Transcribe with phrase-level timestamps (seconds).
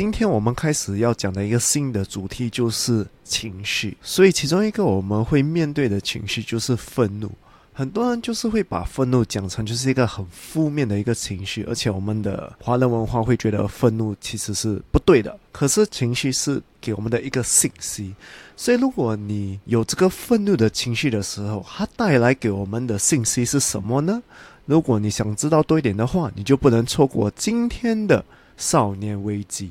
[0.00, 7.30] 今天我们开始要讲的一个新的主题就是情绪，所以其中一个我们会面对的情绪就是愤怒。
[7.74, 15.38] 很多人就是会把愤怒讲成就是一个很负面的一个情绪，而且我们的华人文化会觉得愤怒其实是不对的。
[15.52, 18.14] 可是情绪是给我们的一个信息，
[18.56, 24.22] 所以如果你有这个愤怒的情绪的时候，它带来给我们的信息是什么呢？
[24.64, 28.24] 如果你想知道多一点的话，你就不能错过今天的
[28.56, 29.70] 少年危机。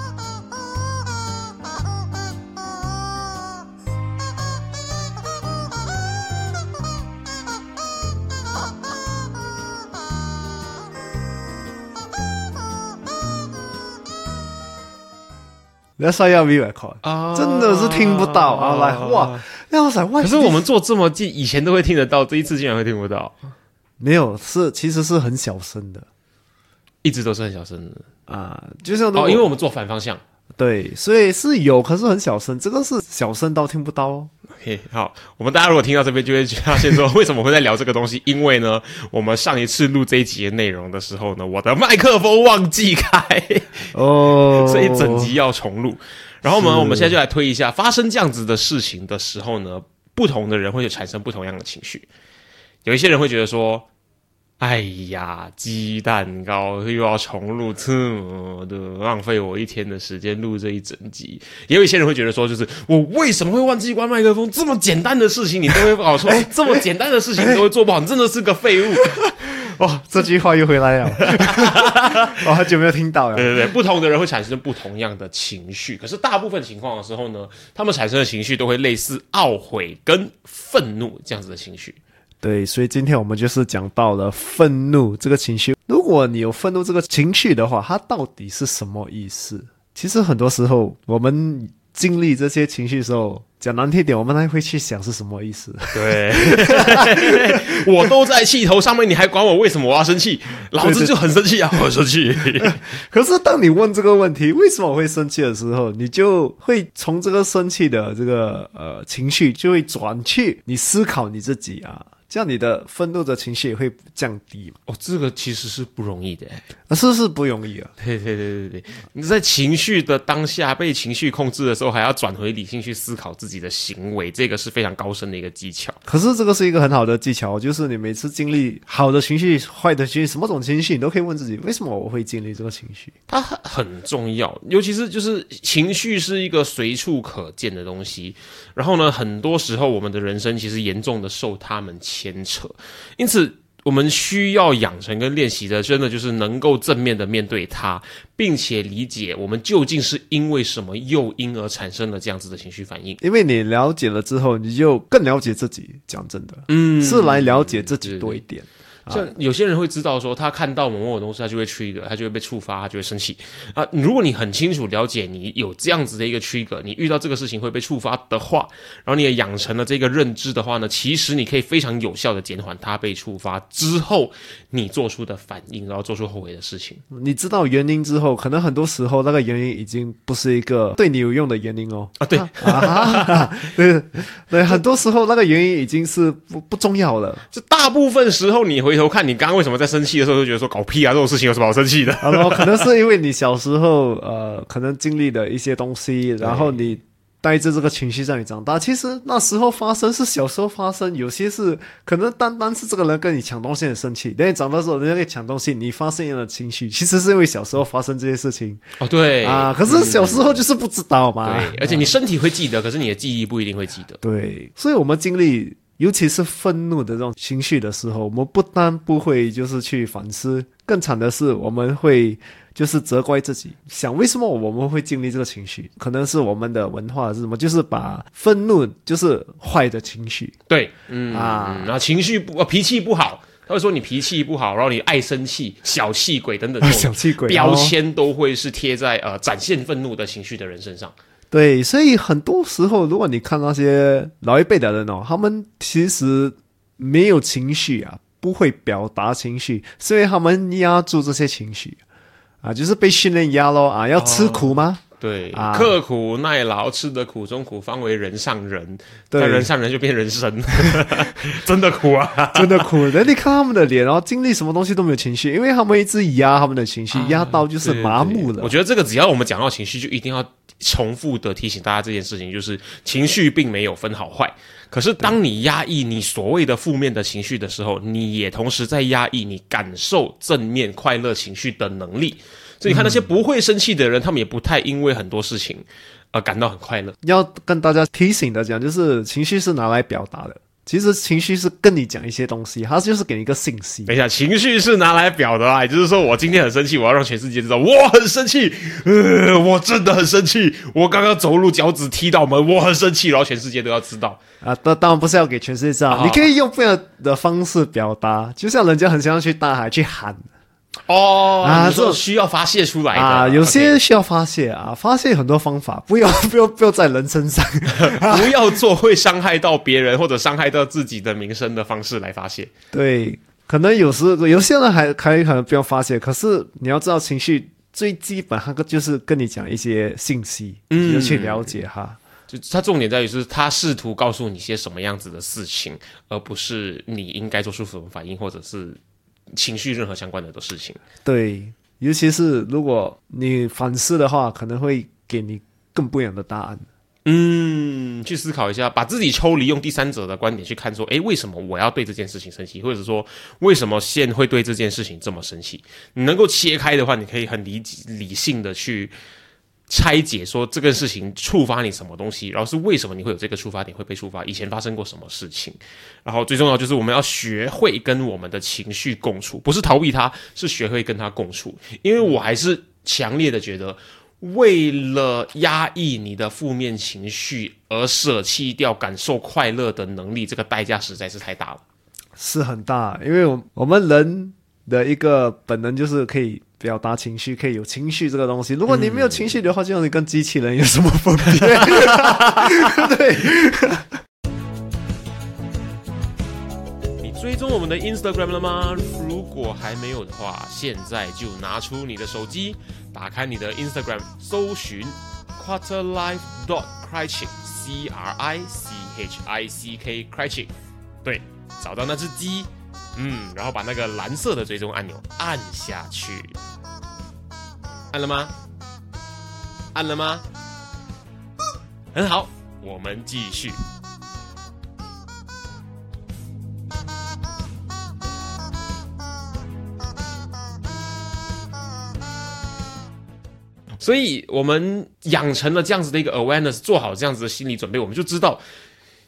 [16.05, 18.75] 要刷要 V 百块啊，真的是听不到啊！
[18.75, 20.21] 来哇，要塞哇！
[20.21, 23.33] 可是我们做这么近，以前都会听得到，这一次竟然会听不到。
[23.97, 26.01] 没有，是其实是很小声的，
[27.03, 28.63] 一直都是很小声的啊。
[28.83, 30.17] 就像哦，因为我们做反方向。
[30.57, 34.29] 对，所以是有，可是很小声，这个是小声到听不到哦。
[34.59, 38.21] OK，好，我们大家如果听到这边，就会觉得，先说，为什么会在聊这个东西？
[38.25, 43.43] 因为呢，我们上一次录这一集的内容的时候呢，我的麦克风忘记开
[43.93, 45.97] 哦，所以整集要重录。
[46.41, 49.81] 然后呢，我们现在就来推一下，发生这样子的事情的时候呢，
[50.13, 52.07] 不同的人会产生不同样的情绪。
[52.83, 53.87] 有一些人会觉得说。
[54.61, 61.41] 哎呀，鸡蛋糕又要重录，这么的浪费我一天的时间录这一整集。
[61.67, 64.51] 也有一些人会觉得说，就是我为什么会忘记关麦克风？
[64.51, 68.93] 这么简单的事情你都会搞错， 这么简单的事情你都会做不好，你真的是个废物。
[69.79, 71.09] 哇，这句话又回来了，
[72.45, 73.35] 我好久没有听到了。
[73.35, 81.95] 对对对，不同的人会产生不同样的情绪，可是大部分情况的时候呢，他们产生的情绪都会类似懊悔跟愤怒这样子的情绪。
[82.41, 85.75] 对，所以今天我们就是讲到了愤怒这个情绪。
[85.85, 89.63] 如果你有愤怒这个情绪的话，它到底是什么意思？
[89.93, 95.75] 其实很多时候我们经历这些情绪的时候，讲难听点，我们还会去想是什么意思。
[95.93, 96.33] 对，
[97.85, 100.39] 我都在气头上面，你还管我为什么我要生气？
[100.71, 102.35] 老子就很生气啊，我生气。
[103.11, 112.03] 可是当你问这个问题，为什么我会生气的时候，你就会从这个生气的这个呃情绪，就会转去你思考你自己啊。
[112.31, 114.77] 这样你的愤怒的情绪也会降低嘛？
[114.85, 116.47] 哦，这个其实是不容易的，
[116.87, 117.91] 啊，是是不容易啊。
[118.05, 125.93] 对对对对对，你在情绪的当下被情绪控制的时候，还要转回理性去思考自己的行为，这个是非常高深的一个技巧。
[126.05, 133.11] 可是这个是一个很好的技巧，就是你每次经历好的情绪、坏的情绪、什么种情绪，你都可以问自己：为什么我会经历这个情绪？
[133.27, 138.33] 它很重要，尤其是就是情绪是一个随处可见的东西。
[138.73, 141.99] 然后呢，很多时候我们的人生其实严重的受他们。
[142.21, 142.69] 牵扯，
[143.17, 143.51] 因此
[143.83, 147.99] 我们需要养成跟练习的，真的就是能够正面的面对它，
[148.35, 153.17] 并且理解我们究竟是因为什么诱因而产生了这样子的情绪反应。
[153.21, 155.89] 因为你了解了之后，你就更了解自己。
[156.05, 158.63] 讲真的，嗯，是来了解自己多一点。
[159.09, 163.35] 像有些人会知道说，他看到某某东西，他就会 trigger，他就会被触发，他就会生气
[163.73, 163.85] 啊。
[163.91, 168.67] 如果你很清楚了解你有这样子的一个 trigger，你遇到这个事情会被触发的话，
[169.03, 174.31] 然后你也养成了这个认知的话呢，其实你可以非常有效的减缓它被触发之后
[174.69, 176.97] 你做出的反应，然后做出后悔的事情。
[177.07, 182.09] 你知道原因之后，可能很多时候那个原因已经不是一个对你有用的原因哦。
[182.19, 182.39] 啊，对，
[183.75, 184.03] 对
[184.49, 187.37] 对，很多时候那个原因已经是不不重要了。
[187.49, 189.09] 就大部分时候你回头。
[189.11, 192.17] 看你刚刚为什么在生气的时候就觉得说搞屁啊这种事情有什么好生气的？
[192.23, 196.97] 然后可能是因为你小时候呃可能经历的一些东西，然后你
[197.41, 198.79] 带着这个情绪在你长大。
[198.79, 208.79] 其实那时候发生是小时候发生，有些是可能单单是这个人跟你抢东西很生气，等你长大之后人家给抢东西，你发生一样的情绪，其实是因为小时候发生这些事情。
[208.99, 211.57] 哦，对啊，可是小时候就是不知道嘛。
[211.57, 214.15] 对，而且你身体会记得，可是你的记忆不一定会记得。
[214.21, 215.75] 对，所以我们经历。
[216.01, 222.35] 尤其是愤怒的这种情绪的时候，我们不但不会就是去反思，更惨的是我们会
[222.73, 225.91] 就是责怪自己，想为什么我们会经历这个情绪？
[225.99, 227.55] 可能是我们的文化是什么？
[227.55, 230.51] 就是把愤怒就是坏的情绪。
[230.67, 241.13] 对，嗯啊，然后情绪不脾气不好，他会说你脾气不好，然后你爱生气、小气鬼等等， 小气鬼标签都会是贴在呃展现愤怒的情绪的人身上。
[241.51, 246.51] 对，所以很多时候，如果你看那些老一辈的人哦，他们其实
[246.95, 251.97] 没有情绪啊，不会表达情绪，所以他们压住这些情绪
[252.61, 254.99] 啊，就是被训练压咯啊，要吃苦吗？
[255.19, 258.97] 对，刻苦耐劳，吃得苦中苦，方为人上人。
[259.29, 260.51] 对，人上人就变人生，
[261.63, 262.97] 真的苦啊， 真的苦。
[263.13, 268.63] 那你看他们的脸，然后经历什么东西都没有情绪，因为他们一直压他们的情绪，压到就是麻木了。
[268.63, 270.43] 我觉得这个只要我们讲到情绪，就一定要
[270.81, 274.51] 重复的提醒大家这件事情，就是情绪并没有分好坏。
[274.89, 282.35] 可是当你压抑你所谓的负面的情绪的时候，你也同时在压抑你感受正面快乐情绪的能力。
[282.79, 285.77] 所以你看那些不会生气的人，他们也不太因为很多事情
[286.31, 287.13] 而感到很快乐。
[287.21, 290.57] 要跟大家提醒的讲，就是情绪是拿来表达的。
[290.83, 294.03] 其实情绪是跟你讲一些东西，它就是给你一个信息。
[294.03, 298.73] 等一下，情绪是拿来表达，也就是说，我今天很生气，我要让全世界知道我很生气。
[299.05, 300.75] 呃，我真的很生气。
[300.93, 304.37] 我刚刚走路脚趾踢到门，我很生气，然后全世界都要知道。
[304.59, 310.35] 啊，当当然不是要给全世界知道，你可以用不一样的方式表达，就像人家很想要去大海去喊。
[311.07, 317.65] 哦啊，这需要发泄出来的啊，有些需要发泄啊，发泄很多方法， 不要不要不要在人身上，
[318.37, 322.67] 不要做会伤害到别人或者伤害到自己的名声的方式来发泄。
[322.91, 332.17] 对，可能有时有些人还可以可能不要发泄，可是你要知道，情绪最基本那个就是跟你讲一些信息，嗯，去了解哈。
[332.45, 335.97] 就它重点在于是，他试图告诉你些什么样子的事情，
[336.27, 338.93] 而不是你应该做出什么反应，或者是。
[339.55, 345.61] 情绪任何相关的的事情，对，尤其是如果你反思的话，可能会给你
[345.93, 346.79] 更不一样的答案。
[347.25, 353.23] 嗯，去思考一下，把自己抽离，用第三者的观点去看，说，诶，为什么我要对这件事情生气，或者说，
[353.59, 355.83] 为什么现会对这件事情这么生气？
[356.13, 359.09] 你能够切开的话，你可以很理理性的去。
[359.93, 364.45] 拆解说这个事情触发你什么东西，然后是为什么你会有这个触发点会被触发？
[364.45, 365.73] 以前发生过什么事情？
[366.23, 371.77] 然后最重要就是我们要学会跟我们的情绪共处，不是逃避它，是学会跟它共处。
[372.03, 373.93] 因为我还是强烈的觉得，
[374.39, 381.81] 为了压抑你的负面情绪而舍弃掉感受快乐的能力，这个代价实在是太大了，
[382.37, 383.19] 是很大。
[383.25, 384.53] 因为我我们人
[384.91, 386.61] 的一个本能就是可以。
[386.81, 391.59] 表达情绪可以有情绪这个东西，如果你没有情绪的话，就像你跟机器人有什么分别？
[393.15, 393.37] 对。
[397.21, 398.95] 你追踪我们的 Instagram 了吗？
[399.29, 402.75] 如果还没有的话，现在就拿出你的手机，
[403.13, 405.05] 打开你的 Instagram，搜寻
[405.63, 408.89] Quarterlife dot Criching，C R I C
[409.19, 410.65] H I C K Criching，
[411.23, 411.39] 对，
[411.83, 412.65] 找到那只鸡。
[413.17, 416.43] 嗯，然后把那个蓝色的追踪按钮按下去，
[418.11, 418.47] 按了吗？
[419.93, 420.39] 按了吗？
[422.15, 422.47] 很好，
[422.81, 423.71] 我们继续。
[433.99, 438.59] 所以，我们养成了这样子的一个 awareness，做好这样子的心理准备，我们就知道。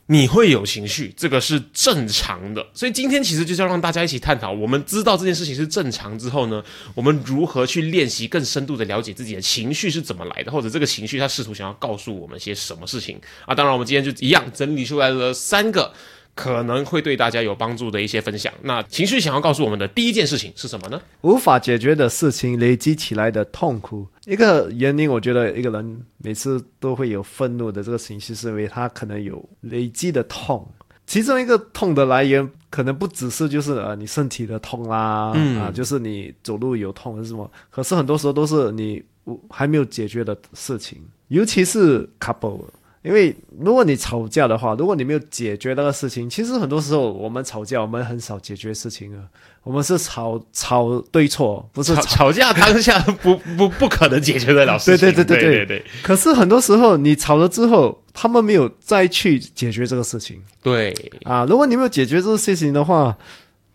[0.07, 2.65] 你会有情绪，这个是正常的。
[2.73, 6.63] 所以今天其实就是要让大家一起探讨，我们知道这件事情是正常之后呢，
[6.94, 13.55] 我们如何去练习更深度的了解自己的情绪是怎么来的，或者这个情绪它试图想要告诉我们些什么事情啊？
[13.55, 15.94] 当然，我们今天就一样整理出来了三个。
[16.35, 18.51] 可能会对大家有帮助的一些分享。
[18.63, 21.00] 那情绪想要告诉我们的第一件事情是什么呢？
[21.22, 24.07] 无法解决的事情累积起来的痛苦。
[24.25, 30.67] 一个原因，我觉得一个人每次都会有愤怒的这个情绪，是因为他可能有累积的痛。
[31.05, 37.50] 其中一个痛的来源，可能不只是就是呃你身体的痛啦，啊，就是你走路有痛是什么？
[37.69, 39.03] 可是很多时候都是你
[39.50, 42.62] 还没有解决的事情，尤其是 couple。
[43.03, 49.22] 因为如果你吵架的话，如果你没有解决那个事情，其实很多时候我们吵架，我们很少解决事情啊。
[49.63, 55.10] 我们是吵吵对错，不是吵架当下不不不可能解决得了事情。
[55.10, 55.86] 对对对对对对。
[56.01, 60.41] 可是很多时候你吵了之后，他们没有再去解决这个事情。
[60.62, 60.93] 对
[61.24, 63.17] 啊，如果你没有解决这个事情的话。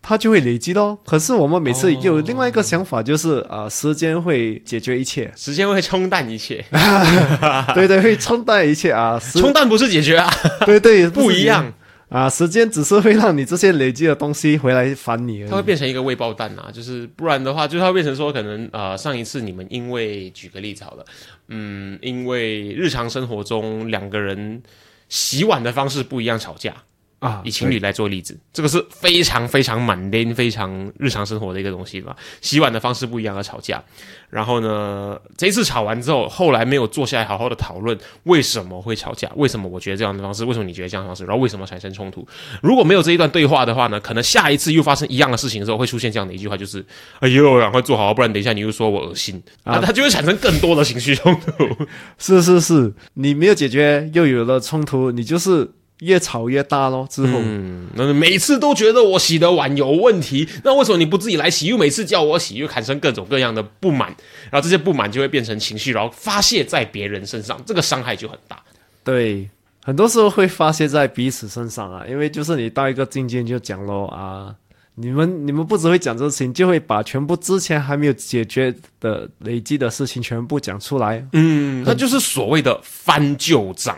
[0.01, 0.97] 它就会累积咯。
[1.05, 6.63] 可是我们每次有另外一个想法，就是啊，时间会解决一切，时间会冲淡一切。
[7.75, 9.19] 对对，会冲淡一切啊！
[9.33, 10.31] 冲淡不是解决啊！
[10.65, 11.71] 对对，不一样
[12.09, 12.29] 啊！
[12.29, 16.71] 时间只是会让你这些累积的东西回来烦你，它会变成一个未爆弹啊！
[16.73, 21.05] 就是不然的话，就它会变成说，可能呃，上一次你们因为举个例子好了，
[21.49, 24.63] 嗯，因为日常生活中两个人
[25.09, 26.73] 洗碗的方式不一样吵架。
[27.19, 32.15] 啊，以情侣来做例子，这个是非常非常满天、非常日常生活的一个东西吧。
[32.39, 33.83] 洗碗的方式不一样而吵架，
[34.29, 42.25] 然后呢，这一次吵完之后，后来没有坐下来好好的讨论为什么会吵架，为什么我觉得这样的方式，为什么你觉得这样的方式，然后为什么产生冲突。
[42.61, 46.85] 如果没有这一段对话的话呢，可能下一次又发生一样的事情的时候，会出现这样的一句话，就是
[47.19, 51.85] “哎呦，赶快做好，不然等一下你又说我恶心啊”，他就会产生更多的情绪冲突。
[52.17, 55.69] 是是是，你没有解决，又有了冲突，你就是。
[55.99, 57.07] 越吵越大咯。
[57.09, 61.67] 之后，嗯，那每次都觉得我洗的碗有问题，那为什么你不自己来洗？
[61.67, 64.09] 又每次叫我洗，又产生各种各样的不满，
[64.49, 68.61] 然后这些不满就会变成情绪，然后发泄在别人身上，这个伤害就很大。
[69.03, 69.49] 对，
[69.83, 74.55] 很多时候会发泄在彼此身上啊，因为就是你到一个境界就讲咯啊，
[74.95, 81.25] 你们你们不只会讲这个事情，就会把全部之前还没有解决的累积的事情全部讲出来。
[81.33, 83.97] 嗯，那就是所谓的翻旧账。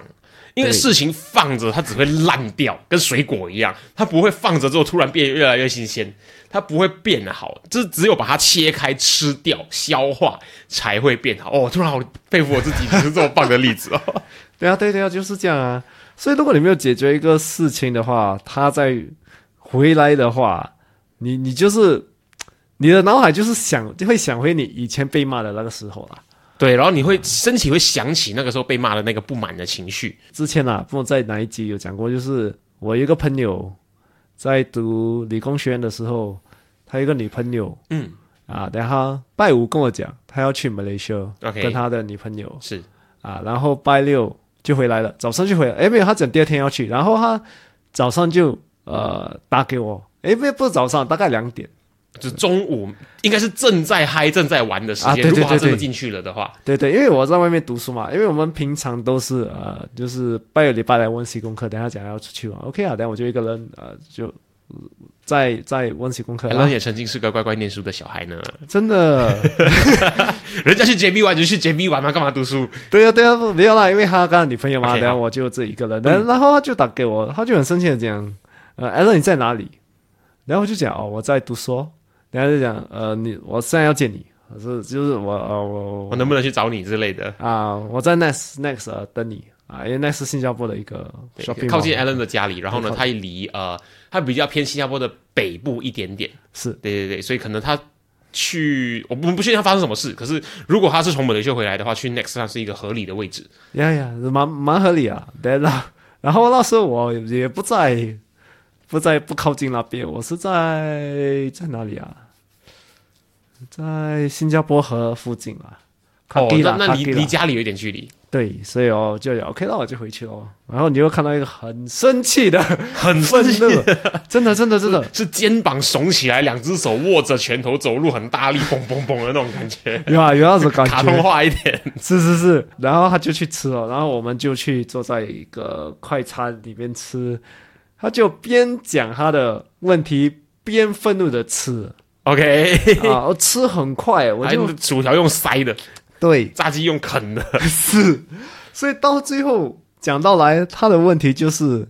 [0.53, 6.13] 因为事情放着，它只会烂掉，跟水果一样，它不会放着之后突然变越来越新鲜，
[6.49, 11.51] 它不会变好，就是只有把它切开吃掉、消化才会变好。
[11.51, 14.21] 哦，突然好佩服我自己，就是这么棒的例子哦。
[14.59, 15.83] 对啊，对对啊，就是这样啊。
[16.17, 18.95] 所以如果你没有解决一个事情的话，它再
[19.57, 20.73] 回来的话，
[21.19, 22.09] 你你就是
[22.77, 26.17] 你的脑海就是想就会想回你以前被骂的那个时候了。
[26.61, 30.15] 对，然后你会身体会想起那个时候被骂的那个不满的情绪。
[30.31, 33.73] 之前啊，不知道在哪一集有讲过，就是我一个朋友
[34.35, 36.39] 在读理工学院的时候，
[36.85, 38.07] 他一个女朋友，嗯，
[38.45, 42.55] 啊，然后拜五跟我讲，他要去马来西亚跟他的女朋友。
[42.61, 42.79] 是。
[43.23, 47.41] 啊，然后拜六就回来了，早上就回来，哎，没有，他讲第二天要去，然后他
[47.91, 51.67] 早上就呃打给我，哎，不不是早上，大概两点。
[52.19, 52.89] 就中午，
[53.21, 55.29] 应该是正在嗨、正在玩的时间。
[55.29, 64.31] 如果他真的进去了的话，对对，因为我在外面读书嘛，因为我们平常都是呃，就是拜个礼拜来温习功课，等下讲要出去玩，OK 啊，等下我就一个人呃，就
[65.23, 66.49] 在在温习功课。
[66.53, 69.33] 那也曾经是个乖乖念书的小孩呢，真的。
[70.65, 72.67] 人家去 JB 玩就去 JB 玩嘛，干嘛读书？
[72.89, 78.35] 对呀对呀，没有啦，因为他刚女朋友嘛，然后我就这一个人，然后他就打给我，他就很生气的讲，
[78.75, 79.71] 呃，艾伦你在哪里？
[80.45, 81.87] 然后我就讲哦，我在读书。
[82.31, 84.25] 人家就讲，呃，你我现在要见你，
[84.57, 87.75] 是就是我呃我我能不能去找你之类的啊？
[87.75, 91.13] 我在 Next Next 等你啊，因为 Next 新加坡的一个
[91.67, 93.77] 靠近 Allen 的家里，然后呢，他离呃
[94.09, 97.77] 他比较偏新加坡的北部一点点，是对对对，所以可能他
[98.31, 105.27] 去，我们不确定他发生什么事，可是如果他是从马来西亚回来的话，去 Next 上是一个合理的位置，呀呀，蛮蛮合理啊。
[105.41, 108.17] 对了， 然后那时候我也不在。
[108.87, 112.13] 不在不靠近那边，我是在在哪里啊？
[113.69, 115.77] 在新加坡河附近啊。
[116.33, 118.09] 哦，那那离离家里有点距离。
[118.29, 120.47] 对，所以哦，就 OK，那我就回去喽。
[120.71, 122.63] 然后你又看到一个很生气的、
[122.93, 123.69] 很愤怒，
[124.29, 130.01] 真的，真的，真的 是肩膀耸起来，两只手握着拳头走路很大力，嘣嘣嘣的那种感觉。
[130.07, 131.81] 有啊，有那种感觉，卡通化一点。
[131.99, 137.37] 是是是，然后他就去吃了，然后我们就去坐在一个快餐里面吃。
[137.99, 141.91] 他就边讲他的问题，边愤怒的吃。
[142.23, 142.75] OK，
[143.09, 145.75] 啊，我吃很快，我就薯条用塞的，
[146.19, 148.23] 对，炸鸡用啃的， 是。
[148.73, 151.87] 所以到最后讲到来，他的问题就是，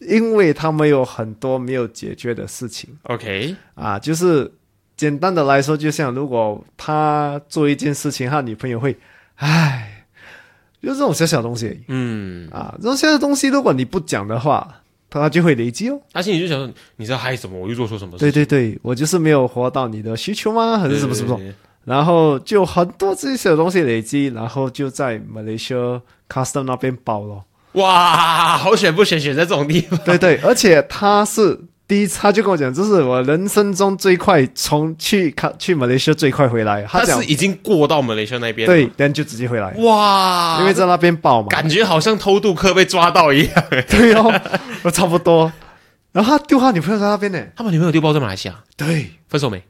[0.00, 2.98] 因为他们有很多没有解决的事情。
[3.04, 4.52] OK，啊，就是
[4.96, 8.96] 简单的来说，就像如果他做一件事情，他女朋友会，
[9.36, 10.04] 唉，
[10.82, 11.82] 就这种小小东西。
[11.88, 14.82] 嗯，啊，这种小小东西，如果你不讲的话。
[15.20, 17.58] 他就会累积哦，他心里就想说：“你在嗨什么？
[17.58, 20.78] 我又做错什么？”对对对，我就是没有活到你的需求吗？
[20.78, 21.38] 还是什么什么？
[21.84, 27.44] 然后就很多这些东西累积，然后就在 Malaysia custom 那边包了。
[27.72, 29.98] 哇，好选不选选在这种地方？
[30.04, 31.60] 对对，而且他是。
[31.86, 36.82] 第一次他就跟我讲，这是我人生中最快从去看去马来西亚最快回来。
[36.84, 39.70] 他是已经过到马来西亚那边，对，然就直接回来。
[39.78, 43.64] 哇，因为在那边报嘛，感觉好像偷渡客被抓到一样。
[43.88, 44.32] 对哦，
[44.90, 45.52] 差不多。
[46.12, 48.54] 然后他丢他女朋友在那边呢，他把女朋友丢包在马来西亚。
[48.76, 49.62] 对，分手没？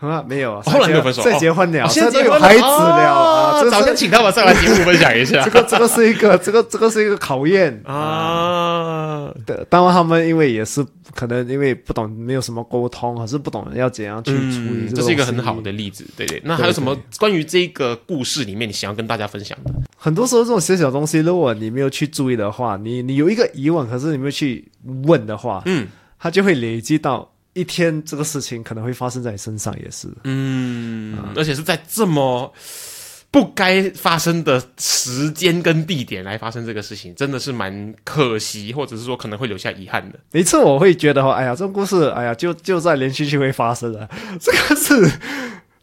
[0.00, 3.64] 啊，没有啊，后来没有分手，再结婚了，现在有孩子了啊！
[3.68, 5.42] 早先请他们上来节目分享一下。
[5.44, 9.28] 这个，这个是一个，这个，这个是一个考验啊。
[9.44, 14.88] 的，当然他们因为也是可能因为不懂，没有什么沟通，还是不懂要怎样去处理。
[14.94, 16.40] 这是一个很好的例子，对对。
[16.44, 19.72] 那还有什么关于这个故事里面你想要跟大家分享的？
[19.96, 24.70] 很多时候这种小小东西，如果你没有去注意的话，你你有一个疑问，可是你没有去
[25.04, 25.86] 问的话，嗯，
[26.18, 27.32] 它就会累积到。
[27.54, 32.52] 一天这个事情可能会发生在你身上，也是，嗯，而且是在这么
[33.30, 40.18] 不该发生的时间跟地点来发生这个事情，真的是蛮可惜，或者是说可能会留下遗憾的。
[40.32, 44.08] 每次我会觉得哦，哎呀，这种故事，哎呀，就就在连续剧会发生的，
[44.40, 45.12] 这个是。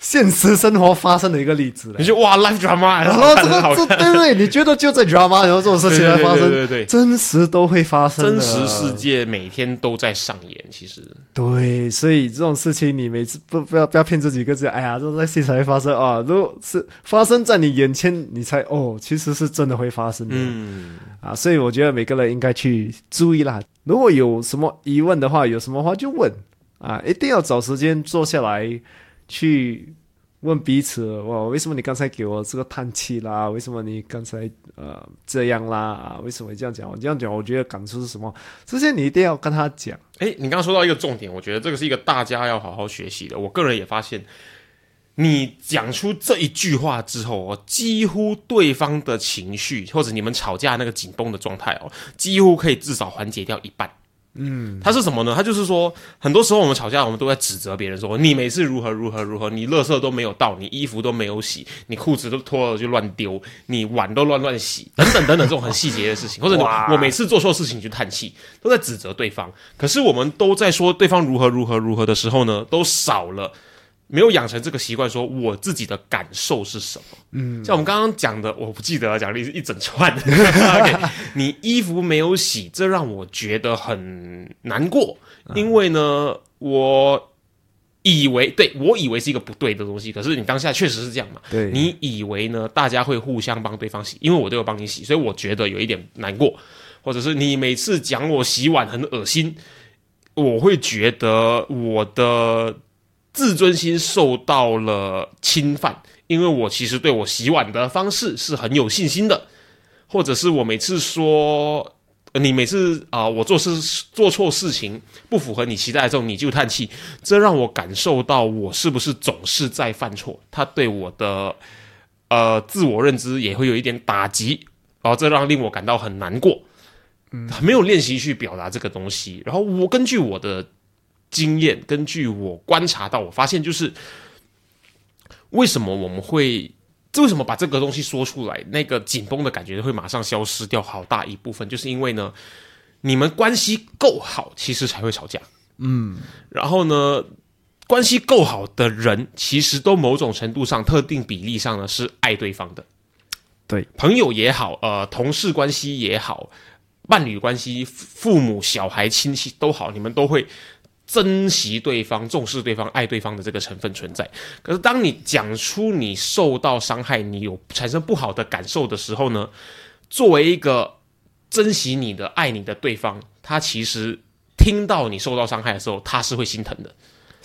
[0.06, 6.06] 现实生活发生的一个例子，你就哇，life drama，然后 这个这对对，你觉得就在 drama，然后这种事情？
[6.20, 11.02] 发生，对对，真实都会发生，真实世界每天都在上演，其实。
[11.34, 20.98] 对，所以这种事情你每次不不要不要骗自己，个字，哎呀，这在现实会发生啊，如果是发生在你眼前，你才哦，其实是真的会发生的，嗯。
[21.20, 26.32] 啊，所以我觉得每个人应该去注意啦，如果有什么疑问的话，有什么话就问。
[26.78, 28.80] 啊，一定要找时间坐下来。
[29.28, 29.94] 去
[30.42, 33.50] 问彼此哇，为什么你刚才给我这个叹气啦？
[33.50, 35.80] 为什么你刚才呃这样啦？
[35.94, 36.90] 啊，为什么这样讲？
[36.90, 38.34] 我这样讲，我觉得感触是什么？
[38.66, 40.00] 这些你一定要跟他讲。
[40.20, 43.40] 哎，你刚刚说到一个重点，我觉得这个是一个大家要好好学习的。
[43.40, 44.24] 我个人也发现，
[45.16, 53.90] 你讲出这一句话之后哦，几乎对方的情绪或者你们吵架那个紧绷的状态哦，几乎可以至少缓解掉一半。
[54.38, 55.34] 嗯，他是什么呢？
[55.36, 66.58] 他就是说，很多时候我们吵架，我们都在指责别人，说你每次如何如何如何，你垃圾都没有倒，你衣服都没有洗，你裤子都脱了就乱丢，你碗都乱乱洗， 等等等等这种很细节的事情，或者
[66.92, 69.52] 我每次做错事情就叹气，都在指责对方。
[69.78, 73.52] 可是我们都在说对方如何如何如何的时候呢，都少了。
[74.16, 77.18] 没有养成这个习惯，说我自己的感受是什么？
[77.32, 80.16] 嗯，像我们刚刚讲的，我不记得讲的是一整串。
[81.36, 85.18] 你衣服没有洗，这让我觉得很难过，
[85.54, 87.32] 因为呢，我
[88.04, 91.42] 以为对我以为是一个不对的东西，可是你当下确实是这样嘛？
[91.52, 92.70] 对，你以为呢？
[92.70, 96.58] 大家会互相帮对方洗，因为我都有帮你洗，所以我觉得有一点难过，
[97.02, 99.54] 或者是你每次讲我洗碗很恶心，
[100.36, 102.78] 我会觉得我的。
[103.36, 109.48] 自尊心受到了侵犯，因为我其实对我洗碗的方式是很有信心的，
[110.08, 111.94] 或者是我每次说
[112.36, 113.78] 你每次啊，我做事
[114.14, 116.90] 做错事情不符合你期待的时候，你就叹气，
[117.22, 121.54] 这让我感受到我是不是总是在犯错，他对我的
[122.30, 124.62] 呃自我认知也会有一点打击，
[125.02, 126.62] 然后这让令我感到很难过，
[127.32, 130.66] 嗯，没有练习去表达这个东西，然后我根据我的。
[131.36, 133.94] 经验根据我观察到，我发现就是
[135.50, 136.72] 为什么我们会，
[137.18, 142.34] 为什么把这个东西说出来，那个紧绷的感觉会马上消失掉，好大一部分就是因为呢，
[143.02, 145.42] 你们关系够好，其实才会吵架。
[145.78, 146.18] 嗯，
[146.50, 147.26] 然后呢，
[147.86, 152.86] 关系够好的人，其实都某种程度上、特定比例上呢是爱对方的。
[153.68, 156.50] 对，朋友也好，呃，同事关系也好，
[157.10, 160.48] 伴侣关系、父母、小孩、亲戚都好，你们都会。
[161.16, 164.30] 珍惜对方、重视对方、爱对方的这个成分存在。
[164.62, 169.50] 可是，当你讲出你受到伤害、你有产生不好的感受的时候呢？
[170.10, 170.96] 作为一个
[171.50, 174.20] 珍惜你的、爱你的对方，他其实
[174.58, 176.94] 听到你受到伤害的时候，他是会心疼的。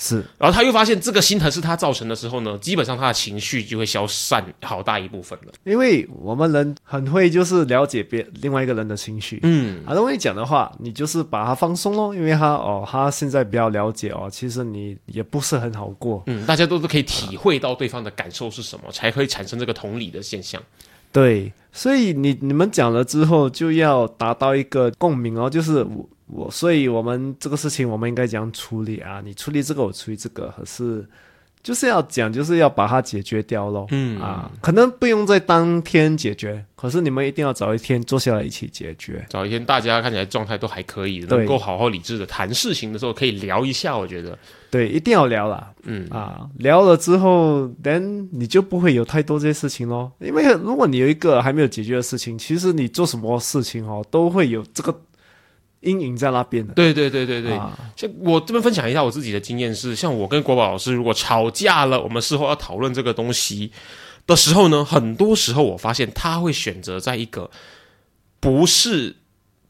[0.02, 5.52] 是，然后他又发现这个心疼是他造成的时候呢，基本上他的情绪就会消散好大一部分了。
[5.64, 20.62] 因为我们人很会就是了解别另外一个人的情绪，嗯，很容易讲的话，你就是把他放松咯，因为他哦，他现在比较了解哦，其实你也不是很好过，嗯，大家都是可以体会到对方的感受是什么，才可以产生这个同理的现象。
[21.12, 25.84] 对，所以你你们讲了之后，就要达到一个共鸣哦，就是
[26.32, 26.50] 我。
[26.50, 29.20] 所以我们这个事情，我们应该怎样处理啊？
[29.24, 31.06] 你处理这个，我处理这个，可是
[31.62, 33.86] 就是要讲，就是要把它解决掉咯。
[33.90, 39.26] 嗯啊，可能不用在当天解决，可是你们一定要找一天坐下来一起解决。
[39.28, 43.94] 找一天大家看起来状态都还可以，能够好好理智的谈事情的时候，可以聊一下。
[43.94, 44.38] 我觉得，
[44.70, 45.70] 对，一定要聊了。
[45.82, 50.10] 嗯啊，聊了之后，then 你就不会有太多这些事情咯。
[50.18, 54.98] 因为如果你有一个还没有解决的事情，其实你做什么事情哦，都会有这个。
[55.80, 57.58] 阴影在那边的，对对对对对。
[57.96, 63.72] 像我这边分享一下我自己的经验是，像我跟国宝老师如果吵架了，我们事后要讨论这个东西
[64.26, 67.50] 的时候呢，很多时候我发现他会选择在一个
[68.40, 69.16] 不是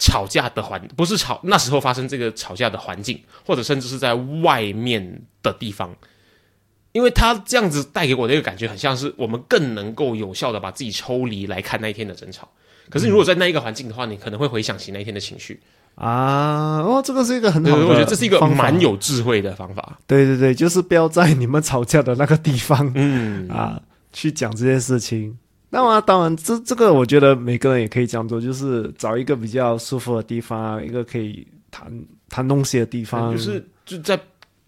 [0.01, 5.95] 吵架的环，不是吵那时候发生这个吵架的环境，或者甚至是在外面的地方，
[6.91, 12.49] 因为他这样子带给我的一个感觉，很像是我们更能够有效的把自己抽离来看那一天的争吵。
[12.89, 15.61] 可是如果在那一个环境的话，你可能会回想起那一天的情绪。
[15.97, 19.99] 啊哦，这个是一个很好的，我觉得这是一个蛮有智慧的方法。
[20.07, 23.81] 对对对，就是不要在你们吵架的那个地方，嗯啊，
[24.13, 25.37] 去讲这件事情。
[25.69, 31.93] 那么当然，这这个我觉得每个人也可以这样做，就是找一个比较舒服的地方，一个可以谈
[32.29, 34.19] 谈东西的地方，就是就在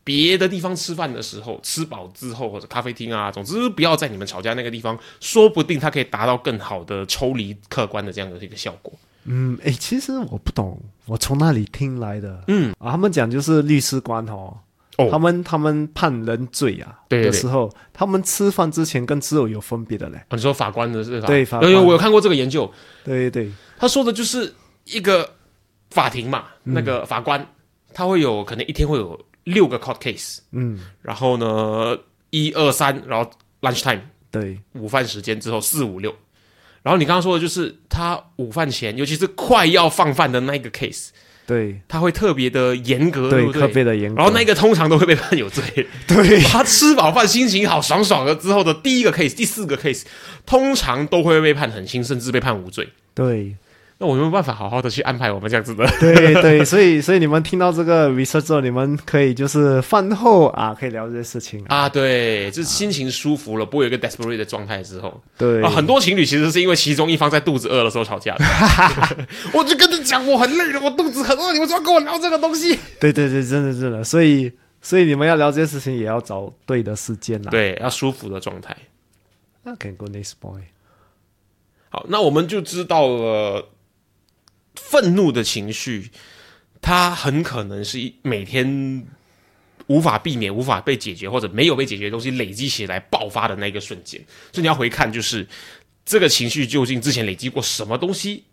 [0.05, 8.93] 别的地方吃饭的时候，吃饱之后或者咖啡厅啊，总之不要在你们吵架那个地方，说不定它可以达到更好的抽离客观的这样的一个效果。
[9.25, 12.45] 嗯，哎，其实我不懂，我从那里听来的。
[12.49, 14.57] 嗯啊，他们讲就是律师官哦，
[14.99, 20.21] 哦，他们他们判人罪啊对的时候，他们吃饭之前跟吃后有分别的嘞。
[20.31, 21.27] 你说法官的是吧？
[21.27, 22.71] 对，因为我有看过这个研究。
[23.05, 24.53] 对对，他说的就是
[24.85, 25.29] 一个
[25.91, 27.47] 法庭嘛，那个法官
[27.93, 29.19] 他会有可能一天会有。
[29.45, 31.99] 六个 court case，嗯，然后呢，
[32.31, 33.29] 一二三，然后
[33.61, 36.15] lunch time，对，午饭时间之后四五六，
[36.83, 41.09] 然后你刚刚说的就是他午饭前，尤其是快要放饭的那个 case，
[41.47, 45.63] 对，他会特别的严格，对，特别的严格，然后那个通常都会被判有罪，
[46.09, 50.03] 对，他吃饱饭心情好爽爽了之后的第一个 case，第四个 case，
[50.45, 53.57] 通常都会被判很轻，甚至被判无罪，对。
[54.03, 55.87] 那我没有办法好好的去安排我们这样子的。
[56.01, 61.89] 对对，所以所以你们听到这个 research 之后，你们可以就是饭后啊，可以聊这些事情啊。
[61.89, 65.23] 对，就是心情舒服了，不会有一个 desperate 的状态之后。
[65.39, 68.45] 对啊，很多情侣其实是因为其中一方在肚子饿的时候吵架的。
[69.55, 72.77] 我就跟你讲，我很累了，我肚子很饿，你为什么要跟我聊这个东西？
[72.99, 77.51] 对对对，真的真的，所以所以你们要聊这些事情，也要找对的时间啦。
[77.53, 78.77] 对，要舒服的状态。
[79.63, 80.61] 那 can go next boy。
[81.89, 83.69] 好，那我们就知道了。
[84.75, 86.11] 愤怒的情绪，
[86.81, 89.07] 它很可能是一每天
[89.87, 94.21] 无法避免、无法被解决或者没有被解决的东西累积起来爆发的那个瞬间。
[94.53, 95.47] 所以你要回看，就是
[96.05, 98.45] 这个情绪究竟之前累积过什么东西，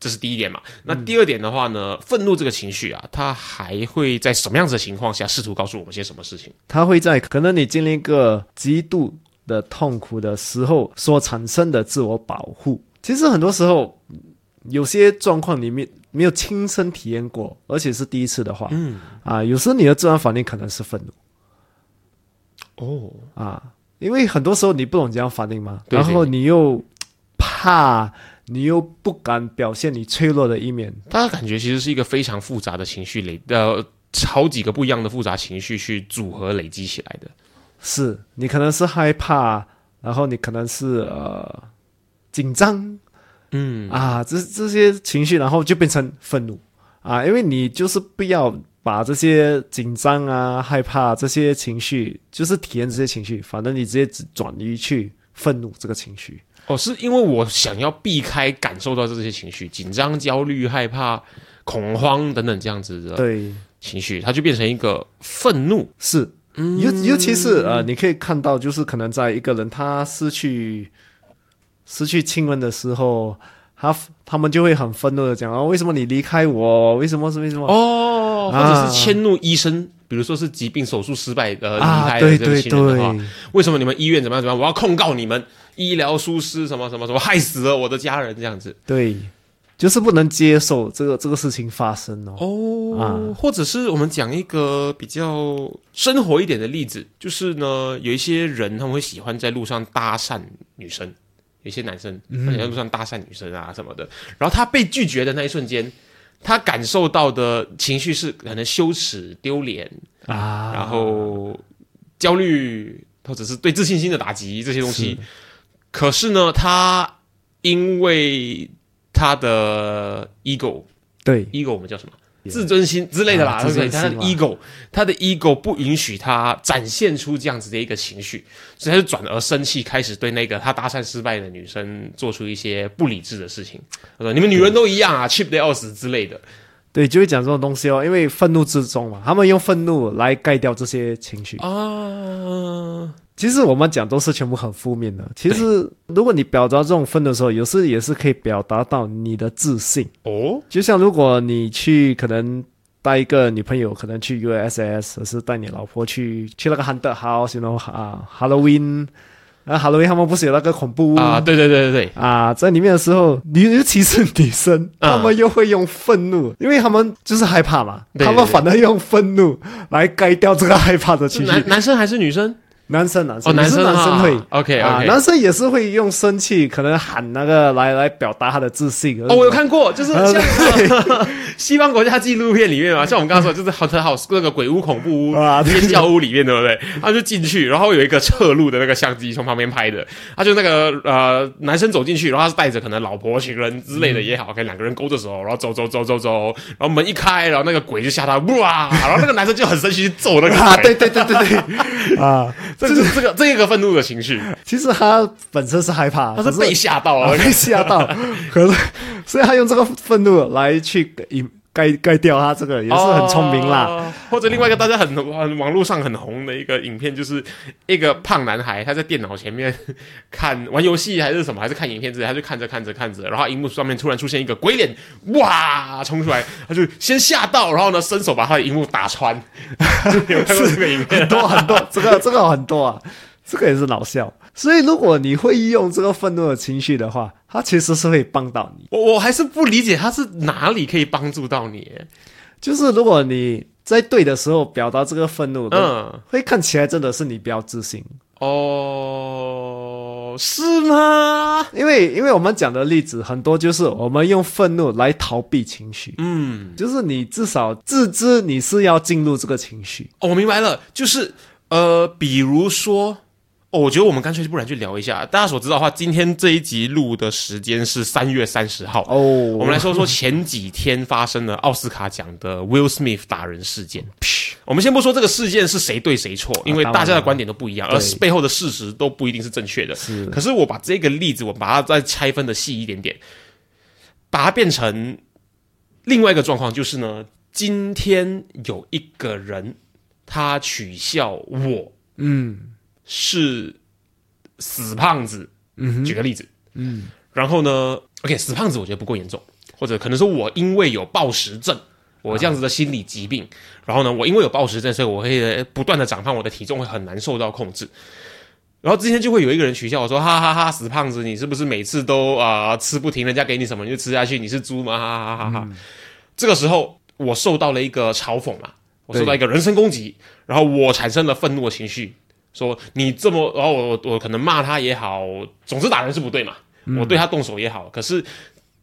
[0.00, 0.60] 这是第一点嘛。
[0.82, 6.52] 那第二点的话呢，愤怒这个情绪啊，它还会在什么样子的情况下试图告诉我们些什么事情？
[6.66, 12.82] 它会在可能你经历一个极度的痛苦的时候所产生的自我保护。
[13.02, 13.98] 其实很多时候。
[14.68, 21.12] 有些状况你没没有亲身体验过，而且是第一次的话，嗯啊，有时候你的自然反应可能是愤怒。
[22.76, 23.62] 哦啊，
[23.98, 26.82] 因为很多时候你不懂这样反应嘛，然后你又
[27.36, 28.12] 怕，
[28.46, 33.84] 你又不敢表现你脆弱的一面，大家感觉其实是一个非常复杂的情绪累，呃，
[34.26, 37.30] 好几个不一样的复杂情绪去组合累积起来的。
[37.80, 39.66] 是你可能是害怕，
[40.00, 41.64] 然后你可能是呃
[42.30, 42.98] 紧张。
[43.52, 46.58] 嗯啊，这这些情绪，然后就变成愤怒
[47.02, 56.40] 啊，因为你就是不要把这些紧张啊、害怕这些情绪，就是体验这些情绪，反正你直接转移去愤怒这个情绪。
[56.66, 61.22] 哦，是因为我想要避开感受到这些情绪，紧张、焦虑、害怕、
[61.64, 65.88] 恐慌等等这样子的对情绪，它就变成一个愤怒。
[65.98, 70.90] 是，尤尤其是呃，你可以看到，就是可能在一个人他失去。
[71.92, 73.36] 失去亲人的时候，
[73.76, 76.96] 他他们就会很愤怒的讲啊，为什么你离开我？
[76.96, 77.66] 为什么是为什么？
[77.66, 83.14] 哦，或者是迁怒医生，比如说是疾病手术失败呃离开的这个亲人的话，
[83.52, 84.58] 为什么你们医院怎么样怎么样？
[84.58, 85.44] 我要控告你们
[85.76, 88.74] 医疗疏失什么什么什么，害死了我的家人这样子。
[88.86, 89.14] 对，
[89.76, 92.36] 就是不能接受这个这个事情发生哦。
[92.38, 100.40] 哦，或者是我们讲一个比较生活一点的例子，就是呢，有一些人他们会喜欢在路上搭讪
[100.76, 101.12] 女生。
[101.62, 102.20] 有些男生
[102.56, 105.90] 在路上搭讪女生啊什么的，然后他被拒绝的那一瞬间，
[106.42, 109.90] 他感受到的情绪是可能羞耻、丢脸
[110.26, 111.58] 啊，然后
[112.18, 115.18] 焦虑或者是对自信心的打击这些东西。
[115.90, 117.18] 可是呢，他
[117.60, 118.68] 因为
[119.12, 120.82] 他的 ego，
[121.22, 121.44] 对。
[121.46, 122.12] ego 我们叫什么？
[122.48, 123.88] 自尊心之类的啦，对不对？
[123.88, 124.58] 他的 ego，
[124.90, 128.44] 他的 ego 不允许他展现出这样子的一个情绪，
[128.76, 133.80] 所以他就转而生气，开始对那个他搭讪失败的女生做出一些不理智的事情。
[134.18, 136.40] 他说：“你们女人都一样啊，cheap 的要死之类的。”
[136.92, 143.08] 对，就会讲这种东西哦，因为愤怒之中嘛，他们用愤怒来盖掉这些情绪啊。
[143.42, 145.28] 其实我们讲都是全部很负面的。
[145.34, 150.62] 其实如果你表达这种分的时候，有时也是可以表达到你的自信哦。
[150.68, 152.62] 就像如果你去可能
[153.02, 159.08] 带一个女朋友，可能去 U S S，或是带你老婆去去那个 Haunted House，然后啊 Halloween，
[159.64, 161.40] 啊 Halloween 他们不是有那个恐怖啊？
[161.40, 169.58] 对对对对对啊，在里面的时候，尤其是女生，他们又会用愤怒，因为他们就是害怕嘛，他们反而用愤怒
[169.90, 171.50] 来盖掉这个害怕的情绪。
[171.50, 172.54] 男男生还是女生？
[172.92, 179.18] 男生男生哦，男生男生会，OK 啊，男生也是会用生气，可能喊那个来来表达他的自信。
[179.28, 180.42] 哦，我有看过，就是呃像
[181.56, 186.78] 西方国家纪录片里面嘛， 像我们刚刚说，就是好好那个鬼屋、恐怖屋、尖叫屋里面，对不对？
[187.00, 198.90] 他就进去，然后有一个侧录的那个相机从旁边拍的，他就那个呃男生走进去，然后他是带着可能老婆、情人之类的也好，可能两个人勾着手，然后走走走走走，然后门一开，然后那个鬼就吓他，哇！
[198.90, 202.52] 然后那个男生就很生气去揍那个啊，鬼，对对对对对 啊，
[202.88, 207.38] 这就是这个这个愤怒的情绪，其实他本身是害怕，他是被吓到啊了。
[207.38, 208.06] 被吓到，
[208.52, 208.78] 可是
[209.24, 213.86] 所以他用这个愤怒来去引盖盖掉他这个也是很聪明啦。
[213.86, 217.44] 哦或者另外一个大家很很网络上很红的一个影片，就是
[217.84, 219.74] 一个胖男孩他在电脑前面
[220.30, 224.96] 看玩游戏还是什么，还是看影片之类，他就看着看着看着，然后荧幕上面突然出现一个鬼脸，
[225.34, 229.38] 哇，冲出来，他就先吓到，然后呢伸手把他的荧幕打穿。
[230.28, 231.28] 有看过这个影片很？
[231.28, 232.98] 多很多，这个这个很多啊，
[233.44, 234.32] 这个也是老笑。
[234.54, 238.86] 所以如果你会用这个愤怒的情绪的话，它其实是会帮到你。
[238.90, 241.90] 我我还是不理解它是哪里可以帮助到你。
[242.60, 248.04] 就是如果你在对的时候表达这个愤怒，嗯，嗯，会看起来真的是你比较自信。
[248.38, 248.66] 哦，
[250.38, 251.66] 是吗？
[251.72, 256.74] 因为因为我们讲的例子很多，就是我们用愤怒来逃避情绪，嗯。
[256.76, 260.10] 就是你至少自知你是要进入这个情绪。
[260.20, 261.34] 哦，我明白了，就是
[261.68, 263.18] 呃，比如说，
[263.72, 265.24] 哦，我觉得我们干脆不然去聊一下。
[265.24, 269.02] 大家所知道的话，今天这一集录的时间是三月三十号。
[269.08, 269.16] 哦，
[269.56, 274.04] 我们来说说前几天发生的奥斯卡奖的 Will Smith 打人事件。
[274.66, 279.94] 我们先不说这个事件是谁对谁错，因为大家的观点都不一样，而背后的事实都不一定是正确的。
[279.94, 283.16] 是可是我把这个例子，我把它再拆分的细一点点，
[284.28, 285.16] 把它变成
[286.04, 289.76] 另外一个状况，就是呢，今天有一个人
[290.26, 292.74] 他取笑我嗯
[293.14, 293.76] 是
[294.58, 299.38] 死胖子，嗯举个例子，嗯然后呢，OK，死胖子我觉得不够严重，
[299.76, 301.78] 或者可能说我因为有暴食症，
[302.22, 303.46] 我这样子的心理疾病，
[303.84, 307.86] 然后呢，我因为有暴食症，所以我会不断的长胖，我的体重会很难受到控制。
[308.80, 314.38] 然后之前就会有一个人取笑我说：“哈哈哈死胖子，你是不是每次都啊、呃吃不停，人家给你什么你就吃下去？
[314.38, 315.68] 你是猪吗？”哈哈哈哈哈！
[316.34, 318.72] 这个时候我受到了一个嘲讽嘛，
[319.06, 322.14] 我受到一个人身攻击，然后我产生了愤怒的情绪，
[322.52, 325.22] 说你这么，然后我我可能骂他也好，
[325.64, 326.56] 总之打人是不对嘛，
[326.98, 328.24] 我对他动手也好，可是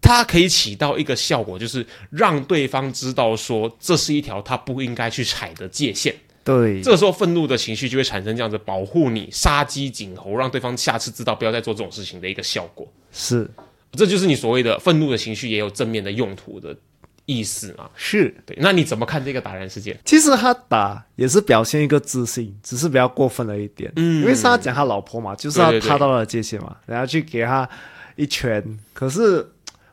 [0.01, 6.15] 他可以起到一个效果，就是让对方知道说这是一条他不应该去踩的界限。
[6.43, 12.87] 对，这个时候愤怒的情绪就会产生这样子保护你、杀鸡儆猴，让对方下次知道不要再做这种事情的一个效果。
[13.11, 13.47] 是
[13.91, 16.75] 这就是你所谓的愤怒的情绪也有正面的用途的
[17.29, 17.87] 意思嘛。
[17.95, 18.35] 是。
[18.45, 19.95] 对，那你怎么看这个打人事件？
[20.03, 23.91] 其实他打也是表现一个自信，只是比较过分了一点。
[23.97, 27.69] 嗯因为是他讲他老婆嘛，就是他对对对踏到了界限嘛，然后去给他
[28.15, 28.63] 一拳。
[28.93, 29.47] 可是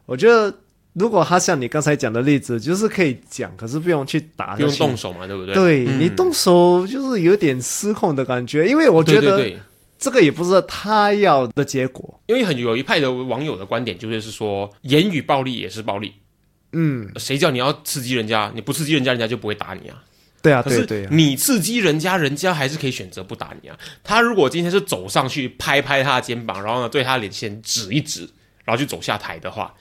[0.06, 0.52] 我觉得，
[0.94, 5.54] 如果他像你刚才讲的例子，就是可以讲，可是不用去打不用动手嘛，对不对？
[5.54, 9.52] 嗯对你动手就是有点失控的感觉，因为我觉得
[9.98, 12.20] 这个也不是他要的结果。
[12.26, 16.14] 因为很有一派的网友的观点就是是说，言语暴力也是暴力。
[16.78, 18.52] 嗯，谁叫你要刺激人家？
[18.54, 20.02] 你不刺激人家，人家就不会打你啊。
[20.42, 23.76] 对啊，可对对啊，是你刺激人家，人家还是可以选择不打你啊。
[24.04, 28.28] 他如果今天是走上去拍拍他的肩膀，然后呢对他脸先指一指，
[28.64, 29.74] 然后就走下台的话，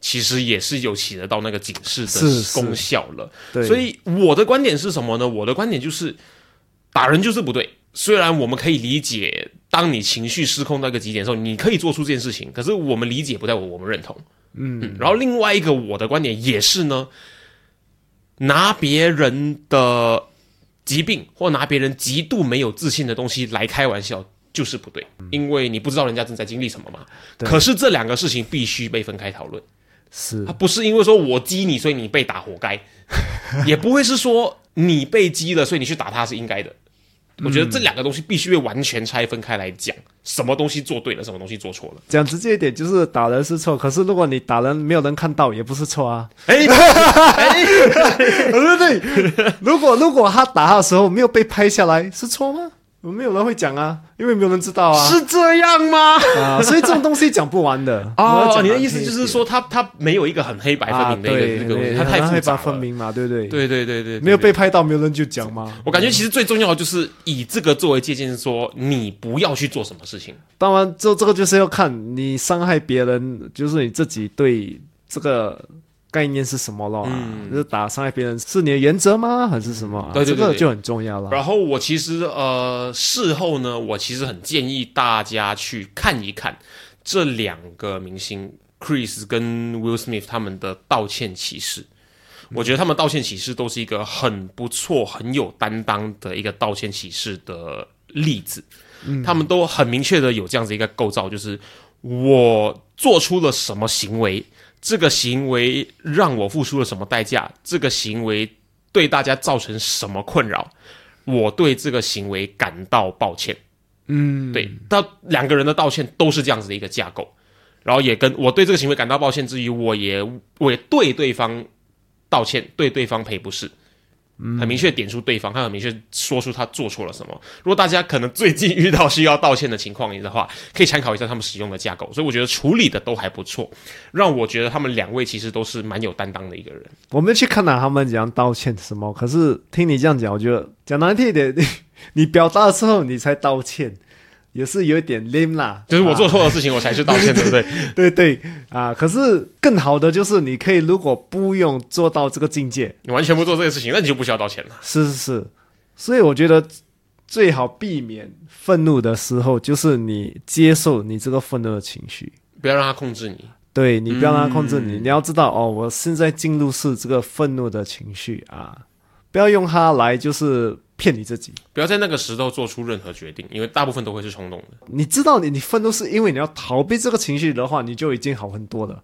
[0.00, 3.32] 其实也是有起得到那个警示的是功效了。
[3.50, 5.26] 对，所以我的观点是什么呢？
[5.26, 6.14] 我的观点就是
[6.92, 7.78] 打人就是不对。
[7.94, 14.16] 虽然我们可以理解，当你情绪失控到一个极点的时候，你可以做出这件事情，可是我们理解不代表我们认同。
[14.54, 17.08] 嗯，然后另外一个我的观点也是呢，
[18.38, 20.24] 拿别人的
[20.84, 27.06] 疾病或拿别人极度没有自信的东西来开玩笑，就是不对，因为你不知道人家正在经历什么嘛。
[27.38, 29.62] 对可是这两个事情必须被分开讨论。
[30.10, 32.78] 是他不是因为说我激你，所以你被打活该，
[33.66, 36.74] 也不会是说你被激了，所以你去打他是应该的。
[37.44, 42.02] 我觉得这两个东西必须被完全拆分开来讲，什么东西做对了，什么东西做错了。
[42.08, 46.28] 讲直接一点，就是打人是错，可是如果你打人没有人看到，也不是错啊。
[46.46, 49.52] 哎、 对不对？
[49.60, 52.70] 如果如果他打他的时候没有被拍下来，是错吗？
[53.10, 55.06] 没有人会讲啊，因为没有人知道啊。
[55.08, 56.16] 是这样吗？
[56.38, 58.10] 啊，所以这种东西讲不完的。
[58.16, 62.56] 哦，你的意思就是说他他没有一个很黑白分啊，明的一个、东西，他太很黑白。
[62.56, 63.48] 分明嘛，对不对？
[63.48, 65.72] 对对对对，对没有被拍到，没有人就讲嘛。
[65.84, 70.34] 我感觉其实最重要的就是以这个作为借鉴，说你不要去做什么事情。
[70.58, 75.60] 当然，这这个就是要看你伤害别人，就是你自己对这个
[76.12, 77.02] 概念是什么了？
[77.06, 79.48] 嗯，就是打伤害别人是你的原则吗？
[79.48, 80.10] 还是什么？
[80.14, 81.30] 对对对，这个就很重要了。
[81.30, 86.56] 然后我其实呃，事后呢，我其实很建议大家去看一看
[87.02, 91.86] 这两个明星 Chris 跟 Will Smith 他们的道歉启事。
[92.54, 98.62] 我觉得他们道歉启事都是一个很不错、很有担当的一个道歉启事的例子。
[99.06, 101.58] 嗯，他们都很明确的有这样子一个构造，就是
[102.02, 104.44] 我做出了什么行为，
[104.82, 108.46] 这个行为让我付出了什么代价，这个行为
[108.92, 110.70] 对大家造成什么困扰，
[111.24, 113.56] 我对这个行为感到抱歉。
[114.08, 117.32] 嗯，对，到两个人的道歉都是这样子的一个架构，
[117.82, 120.22] 然后也跟我对这个行为感到抱歉之余，我也
[120.58, 121.64] 我也对对方。
[122.28, 123.70] 道歉，对对方赔不是，
[124.58, 127.40] 很明确点出对方，他很明确说出他做错了什么。
[127.58, 132.10] 如果大家可能最近遇到需要道歉的情况的话，可以参考一下他们使用的架构。
[132.12, 133.70] 所以我觉得处理的都还不错，
[134.12, 136.82] 让我觉得他们两位其实都是蛮有担当的一个人。
[137.10, 141.66] 我没去看到他们怎样道歉什么，可是听你这样讲，我觉得讲难听一点，你
[142.14, 143.94] 你表达的时候你才道歉。
[144.52, 147.64] 也是有一点 lame 啦，就是我做错的事情，我才去道歉， 对不对？
[147.94, 154.76] 对对啊，可是更好的就是你可以，如果不用做到这个境界，你完全不做这件事情，那你就不需要道歉了。
[154.82, 155.46] 是是是，
[155.96, 156.62] 所以我觉得
[157.26, 163.48] 最好避免愤怒的时候，就是你接受你这个愤怒的情绪，不要让它控制你。
[163.72, 168.76] 对你不要让它控制你，你要知道哦，我现在进入是这个愤怒的情绪啊，
[169.30, 170.76] 不要用它来就是。
[171.02, 174.86] 骗你自己，不要在那个时候做出任何决定，因为大部分都会是冲动的。
[174.86, 179.02] 你知道，你你愤怒是因为你要逃避这个情绪的话，你就已经好很多了。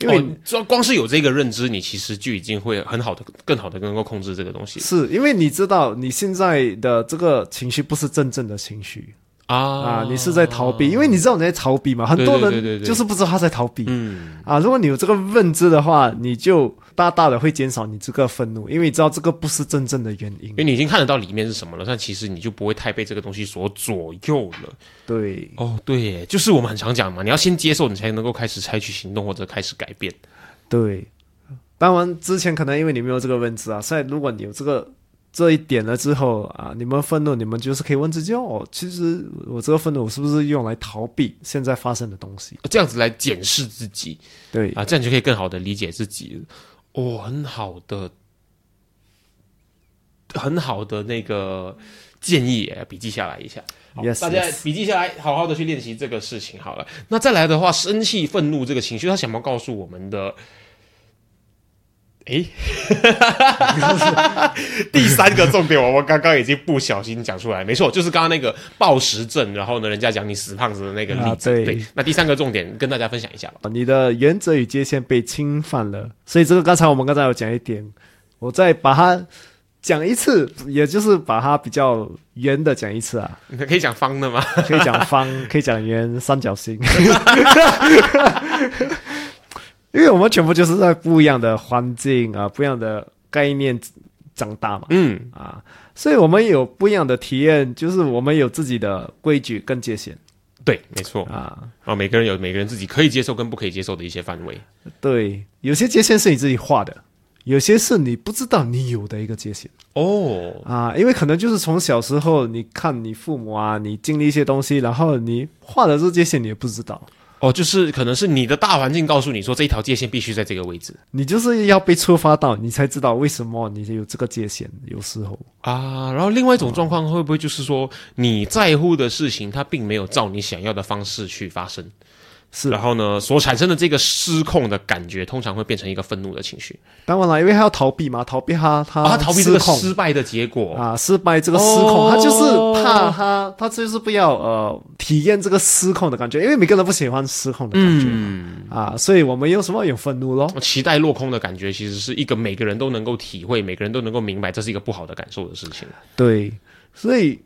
[0.00, 4.78] 因为光光是有这个认知，你其实就已经会很好的、更好的能够控制这个东西。
[4.78, 9.14] 是因为你知道你现在的这个情绪不是真正的情绪。
[9.46, 10.06] 啊啊！
[10.06, 12.04] 你是在逃避，因为你知道你在逃避嘛。
[12.04, 13.86] 很多人就是不知道他在逃避。
[13.88, 20.48] 嗯啊，如果你有这个认知的话，你就大大的会减少你这个愤怒，因为你知道这个不是真正的原因。
[20.48, 24.74] 因为你已经看得到里面是什么了，但其实你就不会太被这个东西所左右了。
[25.06, 30.12] 对，哦，对，就是我们很常讲嘛，你要先接受，你才能够开始采取行动或者开始改变。
[30.68, 31.06] 对，
[31.78, 34.90] 当然之前可能因为你没有这个认知啊，现在如果你有这个。
[35.30, 42.58] 这一点了之后啊，你们愤怒，你们就是可以问自己哦，其实我这个愤怒我是不是用来逃避现在发生的东西？
[42.70, 44.18] 这样子来检视自己，
[44.50, 46.42] 对啊，这样就可以更好的理解自己。
[46.98, 48.10] 哦，很好的，
[50.34, 51.78] 很好的那个
[52.20, 53.62] 建议，笔记下来一下。
[53.94, 56.60] Yes，大家笔记下来，好好的去练习这个事情。
[56.60, 60.34] 好了，那再来的话，生气、愤怒这个情绪，他想要告诉我们的。
[62.28, 62.44] 哎，
[64.92, 71.64] 第三个重点，我们刚刚已经不小心讲出来，没错，就是刚刚那个暴食症，然后呢，人家讲你死胖子的那个例子。
[71.64, 73.70] 对，那第三个重点跟大家分享一下吧。
[73.72, 77.90] 你的原则与界限被侵犯了，所以这个刚才我们刚才有讲一点，
[78.38, 79.26] 我再把它
[79.80, 83.38] 讲一次，也就是把它比较圆的讲一次啊。
[83.66, 84.44] 可以讲方的吗？
[84.66, 86.78] 可以讲方，可以讲圆，三角形。
[89.92, 93.78] 因为我们全部就是在不一样的环境啊，不一样的概念
[94.34, 95.18] 长大嘛，嗯。
[95.32, 95.62] 啊，
[95.94, 100.16] 所以我们有不一样的体验，就是我们有自己的规矩跟界限，
[100.64, 101.24] 对，没错。
[101.24, 104.60] 啊，啊，每个人有每个人自己可以接受跟不可以接受的一些范围，
[105.00, 106.96] 对，有些界限是你自己画的，
[107.44, 109.70] 有些是你不知道你有的一个界限。
[109.94, 117.04] 哦，啊，因为可能就是从小时候你看你父母啊，你经历一些东西，然后你画的这界限你也不知道。
[117.40, 124.68] 哦，就是可能是你的大环境告诉你说这一条界限必须在这个位置，你就是要被触发到，你才知道为什么你有这个界限。
[124.86, 131.88] 有时候啊，然后另外一种状况会不会就是说你在乎的事情，它并没有照你想要的方式去发生？
[132.50, 136.78] 是，然后呢，所产生的这个失控的感觉，通常会变成一个愤怒的情绪。
[137.04, 149.84] 当然了，因为他要逃避嘛，逃避他他逃避这个失败的结果啊，失败这个失控，他就是怕他他就是不要呃体验这个失控的感觉，因为每个人不喜欢失控的感觉嗯啊，所以我们有什么？
[149.84, 150.50] 有愤怒咯。
[150.60, 155.86] 期待落空的感觉，其实是一个每个人都能够体会，每个人都能够明白，这是一个不好的感受的事情。
[156.16, 156.50] 对，
[156.94, 157.38] 所以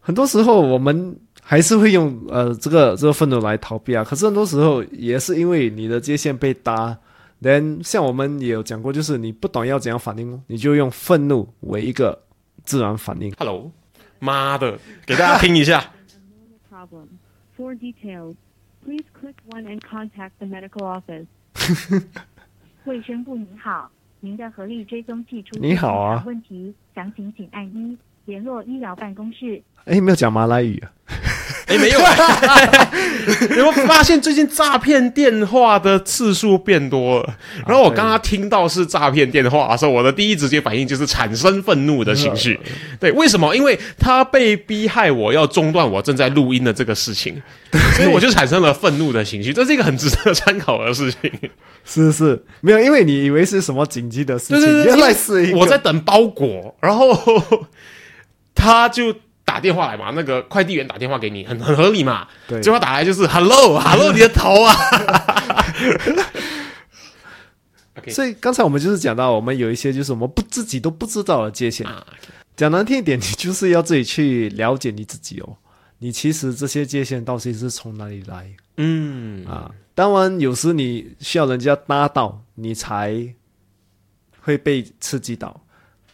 [0.00, 1.16] 很多时候我们。
[1.50, 6.96] 还是会用呃这个这个愤怒来逃避啊，可是很多时候也是因为你的界限被搭。
[7.42, 12.16] then 像我们也有讲过，就是你不懂要怎样反应，你就用愤怒为一个
[12.62, 13.34] 自然反应。
[13.36, 13.72] Hello，
[14.20, 15.90] 妈的，给大家听一下。
[16.70, 17.08] Problem
[17.58, 18.36] for details,
[18.84, 21.26] please click one and contact the medical office.
[22.84, 29.60] 卫生部您好，您的合力追踪器出你好啊问题，详情请按一联络医疗办公室。
[29.86, 30.92] 哎，没有讲马来语啊。
[31.70, 32.00] 哎，没有，
[33.56, 37.34] 有没有发现最近诈骗电话的次数变多了？
[37.64, 42.58] 然后我刚刚听到是诈骗电话的时候，我的第一直接反应就是产生愤怒的情绪。
[42.98, 43.54] 对，为什么？
[43.54, 47.40] 因为他被逼害我要中断我正在录音的这个事情，
[47.94, 49.52] 所以我就产生了愤怒的情绪。
[49.52, 51.30] 这是一个很值得参考的事情。
[51.86, 57.16] 是是，没有，因为你以为是什么紧急的事情，原来是我在等包裹，然后
[58.56, 59.14] 他就。
[59.50, 62.28] 打电话来嘛，那个快递员打电话给你，很很合理嘛。
[62.46, 64.72] 对，电话打来就是 “hello，hello， 你的头啊。
[68.06, 71.84] 所以刚才我们就是讲到，我们有一些就是我们不自己都不知道的界限。
[72.56, 75.56] 讲难听一点，你就是要自己去了解你自己哦。
[75.98, 78.54] 你其实这些界限到底是从哪里来？
[78.76, 83.34] 嗯啊，当然有时你需要人家搭到，你才
[84.42, 85.60] 会被刺激到。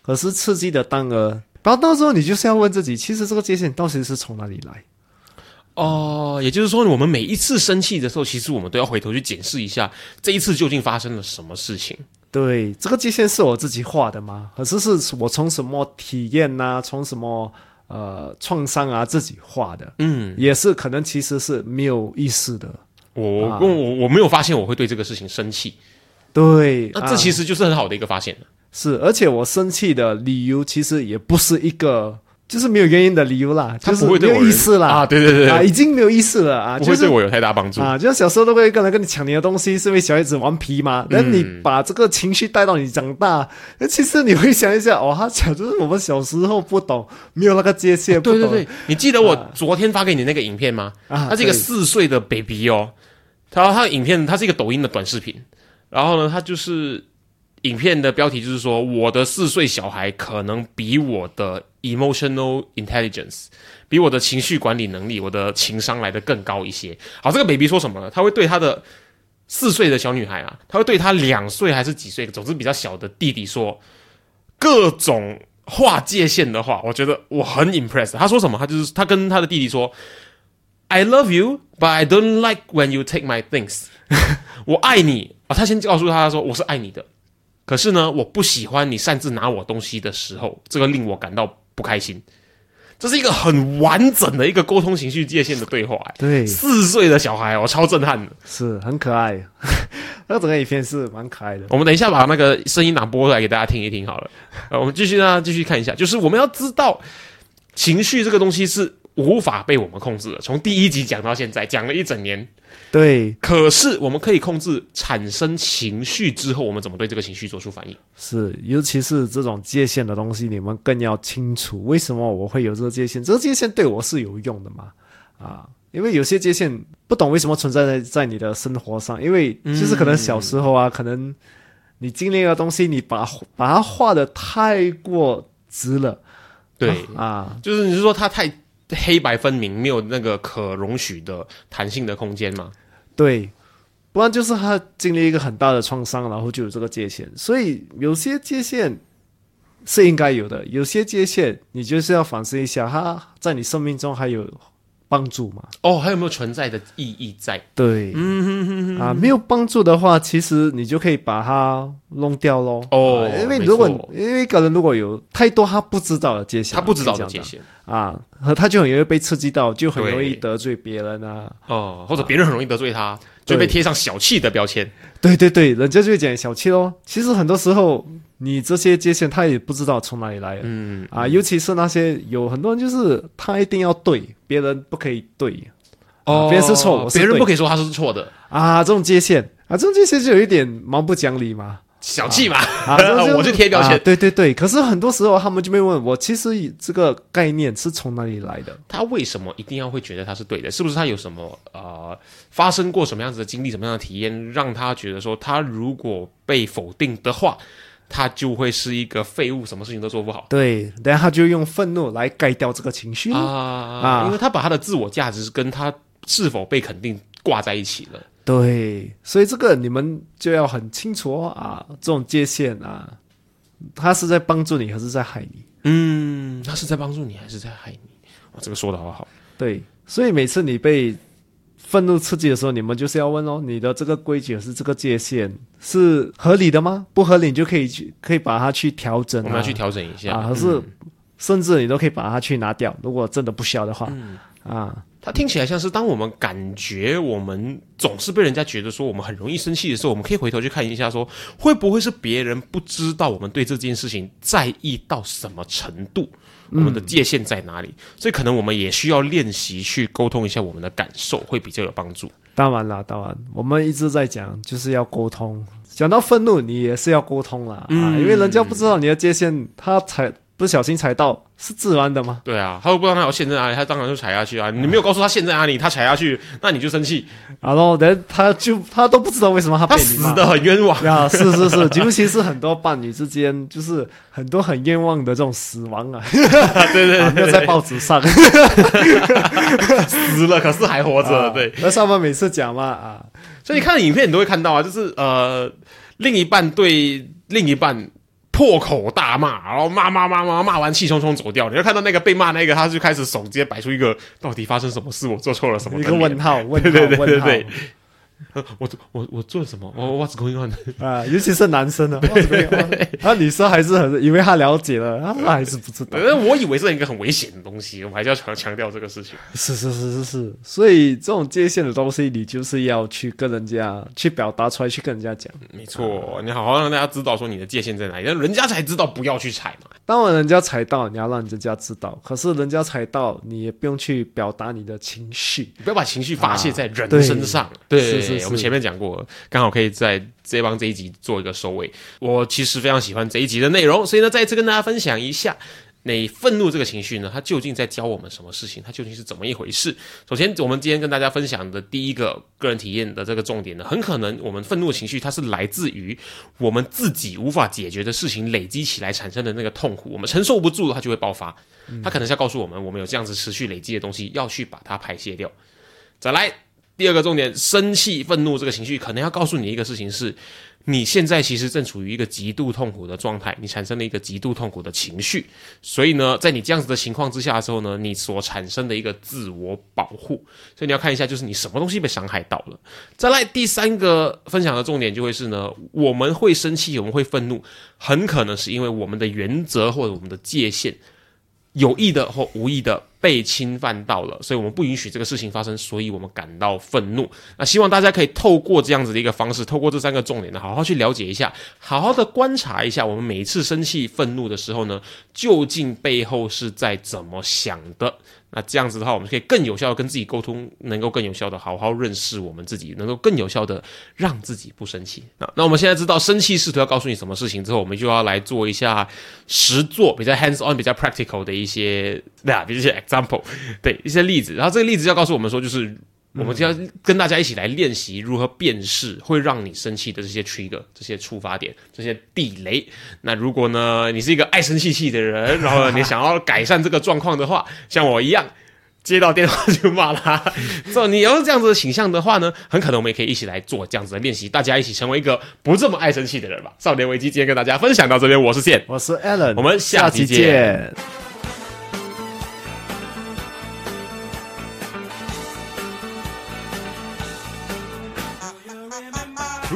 [0.00, 1.42] 可是刺激的当儿。
[1.66, 4.84] 然后到时候你就是要问自己，其实这个界限到底是从哪里来？
[5.74, 9.90] 哦，也就是说，我们每一次生气的时候，其实我们都要回头去检视一下，
[10.22, 11.98] 这一次究竟发生了什么事情？
[12.30, 14.52] 对，这个界限是我自己画的吗？
[14.56, 17.52] 可是是我从什么体验呐，从什么
[17.88, 19.92] 呃创伤啊自己画的？
[19.98, 22.72] 嗯，也是可能其实是没有意识的。
[23.14, 25.74] 我我我没有发现我会对这个事情生气。
[26.36, 28.36] 对，那这其实就是很好的一个发现
[28.70, 34.86] 是，而且我生气的理由其实也不是一个，就是没有原因的理由啦，就是没有意思啦。
[34.88, 35.48] 啊，对对对。
[35.48, 37.80] 啊，已经没有意思了啊，不会对我有太大帮助。
[37.80, 50.92] 啊，就像小时候都会跟人跟你抢你的东西，是因为小孩子顽皮嘛，那你把这个情绪带到你长大，那其实你会想一下，哦，他讲就是我们小时候不懂，没有那个界限，对对对，你记得我昨天发给你那个影片吗？
[51.08, 52.90] 啊，他是一个四岁的 baby 哦，
[53.50, 55.34] 他他的影片，他是一个抖音的短视频，
[55.90, 57.04] 然后呢，他就是。
[57.62, 63.46] 影片的标题就是说，我的四岁小孩可能比我的 emotional intelligence，
[63.88, 66.96] 比我的情绪管理能力，我的情商来的更高一些。
[67.20, 68.08] 好，这个 baby 说什么呢？
[68.08, 68.80] 他会对他的
[69.48, 73.80] 四岁的小女孩啊，他会对他两岁还是几岁，总之比较小的弟弟说
[74.60, 76.80] 各种划界限的话。
[76.84, 78.16] 我觉得我很 impressed。
[78.16, 78.56] 他说什么？
[78.56, 79.90] 他就是他跟他的弟弟说
[80.86, 83.86] ：“I love you, but I don't like when you take my things。”
[84.66, 85.54] 我爱你啊！
[85.54, 87.04] 他先告诉他说：“我是爱你的。”
[87.64, 92.22] 可是呢，我不喜欢你擅自拿我东西的时候，这个令我感到不开心。
[92.98, 96.00] 这是一个很完整的一个沟通情绪界限的对话。
[96.16, 99.38] 对，四岁的小孩，我超震撼的，是很可爱。
[100.28, 101.66] 那整个影片是蛮可爱的。
[101.68, 104.30] 我们等一下把那个声音档播出来给大家听一听好了。
[104.70, 106.98] 呃，我们继续呢，继续看一下，就是我们要知道
[107.74, 110.38] 情绪这个东西是无法被我们控制的。
[110.38, 112.46] 从第一集讲到现在，讲了一整年。
[112.92, 117.96] 对，可是我们可以控制产生情绪之后，我们怎么对这个情绪做出反应？
[118.16, 123.22] 是，尤其是这种界限的东西，你们更要清楚为什么我会有这个界限。
[123.24, 124.92] 这个界限对我是有用的嘛？
[125.38, 131.34] 啊，因为有些界限不懂为什么存在在在你的生活上，因为就是可能小时候啊，可能
[131.98, 136.20] 你经历的东西，你把把它画的太过直了。
[136.76, 138.52] 对啊，就是你是说它太。
[138.90, 142.70] 黑白分明，没有那个可容许的弹性的空间嘛？
[143.14, 143.50] 对，
[144.12, 147.30] 不然就是他经历一个很大的创伤，然后就有这个界限。
[147.36, 148.98] 所以有些界限
[149.84, 154.48] 是应该有的，有些界限你就是要反思一下，他在你生命中还有。
[155.08, 155.62] 帮助嘛？
[155.82, 157.60] 哦，还有没有存在的意义在？
[157.74, 162.82] 对，嗯啊，没有帮助的话，其实你就可以把它弄掉喽。
[162.90, 171.50] 哦，因为如果因为一个人如果有太多他不知道的界限，他不知道的界限啊，和他就很容易被刺激到，就很容易得罪别人啊。
[171.68, 174.90] 哦，或者别人很容易得罪他，就被贴上小气的标签。
[175.20, 176.92] 对对对，人家就会讲小气喽。
[177.04, 178.06] 其实很多时候。
[178.38, 185.70] 你这些界限，他也不知道从哪里来的，嗯啊，尤其是那些有很多人，就是他一定要对别人不可以对，
[186.24, 191.80] 哦，别人是错，别人不可以说他是错的啊，这种界限啊，这种界限就有一点蛮不讲理嘛。
[191.98, 192.56] 小气嘛，
[193.36, 193.98] 我就贴标签。
[194.04, 198.78] 对对对，可是很多时候他们就没问我，其实这个概念是从哪里来的？
[198.86, 200.70] 他为什么一定要会觉得他是对的？
[200.70, 202.16] 是不是他有什么呃
[202.50, 207.58] 发生过什么样子的经历，什么样的体验，让他觉得说他如果被否定的话，
[208.08, 210.46] 他就会是一个废物，什么事情都做不好。
[210.48, 214.24] 对，然后他就用愤怒来盖掉这个情绪啊啊！
[214.26, 215.92] 因为他把他的自我价值跟他
[216.26, 218.20] 是否被肯定挂在一起了。
[218.44, 223.12] 对，所以这个你们就要很清楚啊，这种界限啊，
[223.94, 225.64] 他是在帮助你还是在害你？
[225.82, 228.28] 嗯，他是在帮助你还是在害你？
[228.52, 229.26] 哇，这个说的好好。
[229.58, 231.12] 对，所以每次你被
[231.88, 237.06] 愤怒刺激的时候，你们就是要问哦，你的这个规矩是这个界限是合理的吗？
[237.14, 240.82] 不合理，你就可以去可以把它去调整，我们要去调整一下啊，还是
[241.38, 242.94] 甚至你都可以把它去拿掉。
[243.02, 244.12] 如果真的不需要的话。
[244.68, 245.04] 啊。
[245.20, 256.28] 它听起来像是当我们感觉我们总是被人家觉得说我们很容易生气的时候，我们可以回头去看一下，说会不会是别人不知道我们对这件事情在意到什么程度，
[256.70, 257.92] 我们的界限在哪里？
[258.16, 262.30] 所以可能我们也需要练习去沟通一下我们的感受，会比较有帮助。
[262.54, 265.66] 当然啦，当然，我们一直在讲就是要沟通。
[265.88, 270.32] 讲到愤怒，你也是要沟通啦，啊，因为人家不知道你的界限，他才。
[270.56, 272.40] 不小心踩到是自然的吗？
[272.42, 274.70] 对啊，他又不知道他有线在哪里，他当然就踩下去啊！
[274.70, 277.26] 你没有告诉他线在哪里，他踩下去，那你就生气，
[277.60, 281.28] 然后人他就他都不知道为什么他他死的很冤枉啊！
[281.28, 286.22] 是是是，尤其是很多伴侣之间，就是很多很冤枉的这种死亡啊！
[286.32, 288.20] 对对，没有在报纸上
[290.08, 291.50] 死了，可是还活着。
[291.50, 293.20] 对，那上面每次讲嘛啊，
[293.62, 295.70] 所以你看影片你都会看到啊，就是呃，
[296.16, 298.10] 另一半对另一半。
[298.56, 301.68] 破口大骂，然后骂骂骂骂骂完，气冲冲走掉。
[301.68, 306.00] 你就看到那个被骂那个，他就开始手直接摆出一个到底发生什么事，我做错了什么？
[306.00, 307.48] 一个问号，问号，问号。
[308.78, 309.92] 我 我我做了什么？
[309.96, 310.70] 我 What's going on
[311.04, 311.24] 啊？
[311.26, 312.20] 尤其是男生呢，
[313.22, 316.18] 啊，女生还是很，以为他了解了，他还是不知道。
[316.18, 319.36] 我以为是一个很危险的东西，我们还是要强强调这个事情。
[319.54, 325.52] 是是是是是，所以这种界限的东西，你就是要去跟人家去表达出来，去跟人家讲。
[325.72, 329.90] 没错，你好好让大家知道说你的界限在哪里，让人家才知道不要去踩嘛。
[330.04, 332.20] 当然，人家踩到，你要让人家知道。
[332.22, 337.68] 可是人家踩到，你也不用去表达你的情绪，不要把情绪发泄在人身上。
[337.88, 338.25] 对。
[338.44, 341.90] 我们前面讲过，刚好可以在这帮这一集做一个收尾。
[342.20, 345.56] 我其实非常喜欢这一集的内容，所以呢，再次跟大家分享一下，
[346.02, 348.82] 那愤怒这个情绪呢，它究竟在教我们什么事情？
[348.86, 349.96] 它究竟是怎么一回事？
[350.28, 356.16] 首先，我们今天跟大家分享的第一个个人体验的这个重点呢，很可能我们愤怒情绪它是来自于
[356.58, 361.54] 我们自己无法解决的事情累积起来产生的那个痛苦，我们承受不住，它就会爆发。
[362.02, 365.50] 它可能是要告诉我们，我们有这样子持续累积的东西，要去把它排泄掉。
[366.20, 366.65] 再来。
[366.96, 370.34] 第二个重点，生气、愤怒这个情绪，可能要告诉你一个事情是，
[370.86, 375.44] 你现在其实正处于一个极度痛苦的状态，你产生了一个极度痛苦的情绪，
[375.82, 380.42] 所以呢，在你这样子的情况之下的时候呢，你所产生的一个自我保护，
[380.74, 382.80] 所以你要看一下，就是你什么东西被伤害到了。
[383.16, 387.62] 再来第三个分享的重点就会是呢，我们会生气，我们会愤怒，
[387.98, 390.96] 很可能是因为我们的原则或者我们的界限。
[391.76, 397.30] 有意的或无意的被侵犯到了，所以我们不允许这个事情发生，所以我们感到愤怒。
[397.58, 405.02] 那希望大家可以透过这样子的一个方式，透过这三个重点呢，好好去了解一下，好好的观察一下，我们每一次生气、愤怒的时候呢，
[405.34, 408.14] 究竟背后是在怎么想的。
[408.50, 413.82] 那这样子的话，我们可以更有效的跟自己沟通，能够更有效的好好认识我们自己，能够更有效的
[414.14, 415.24] 让自己不生气。
[415.38, 419.06] 那那我们现在知道生气试图要告诉你什么事情之后，我们就要来做一下
[419.46, 423.42] 实做，比较 hands on、比较 practical 的一些对啊，比如一些 example，
[423.82, 424.54] 对一些例子。
[424.54, 425.96] 然后这个例子要告诉我们说，就是。
[426.38, 432.86] 我们就要跟大家一起来练习如何辨识会让你生气的这些 trigger、这些触发点、这些地雷。
[433.22, 438.46] 那如果呢，你是一个爱生气气的人，然后你想要改善这个状况的话，像我一样
[439.02, 440.52] 接到电话就骂他，
[440.92, 446.72] 这你要是这样子的形象的话呢，很可能我们也可以一起来做这样子的练习，大家一起成为一个不这么爱生气的人吧。
[446.78, 450.92] 少年危机今天跟大家分享到这边，我是线，我是 Alan，我们下期见。
[450.94, 451.25] 如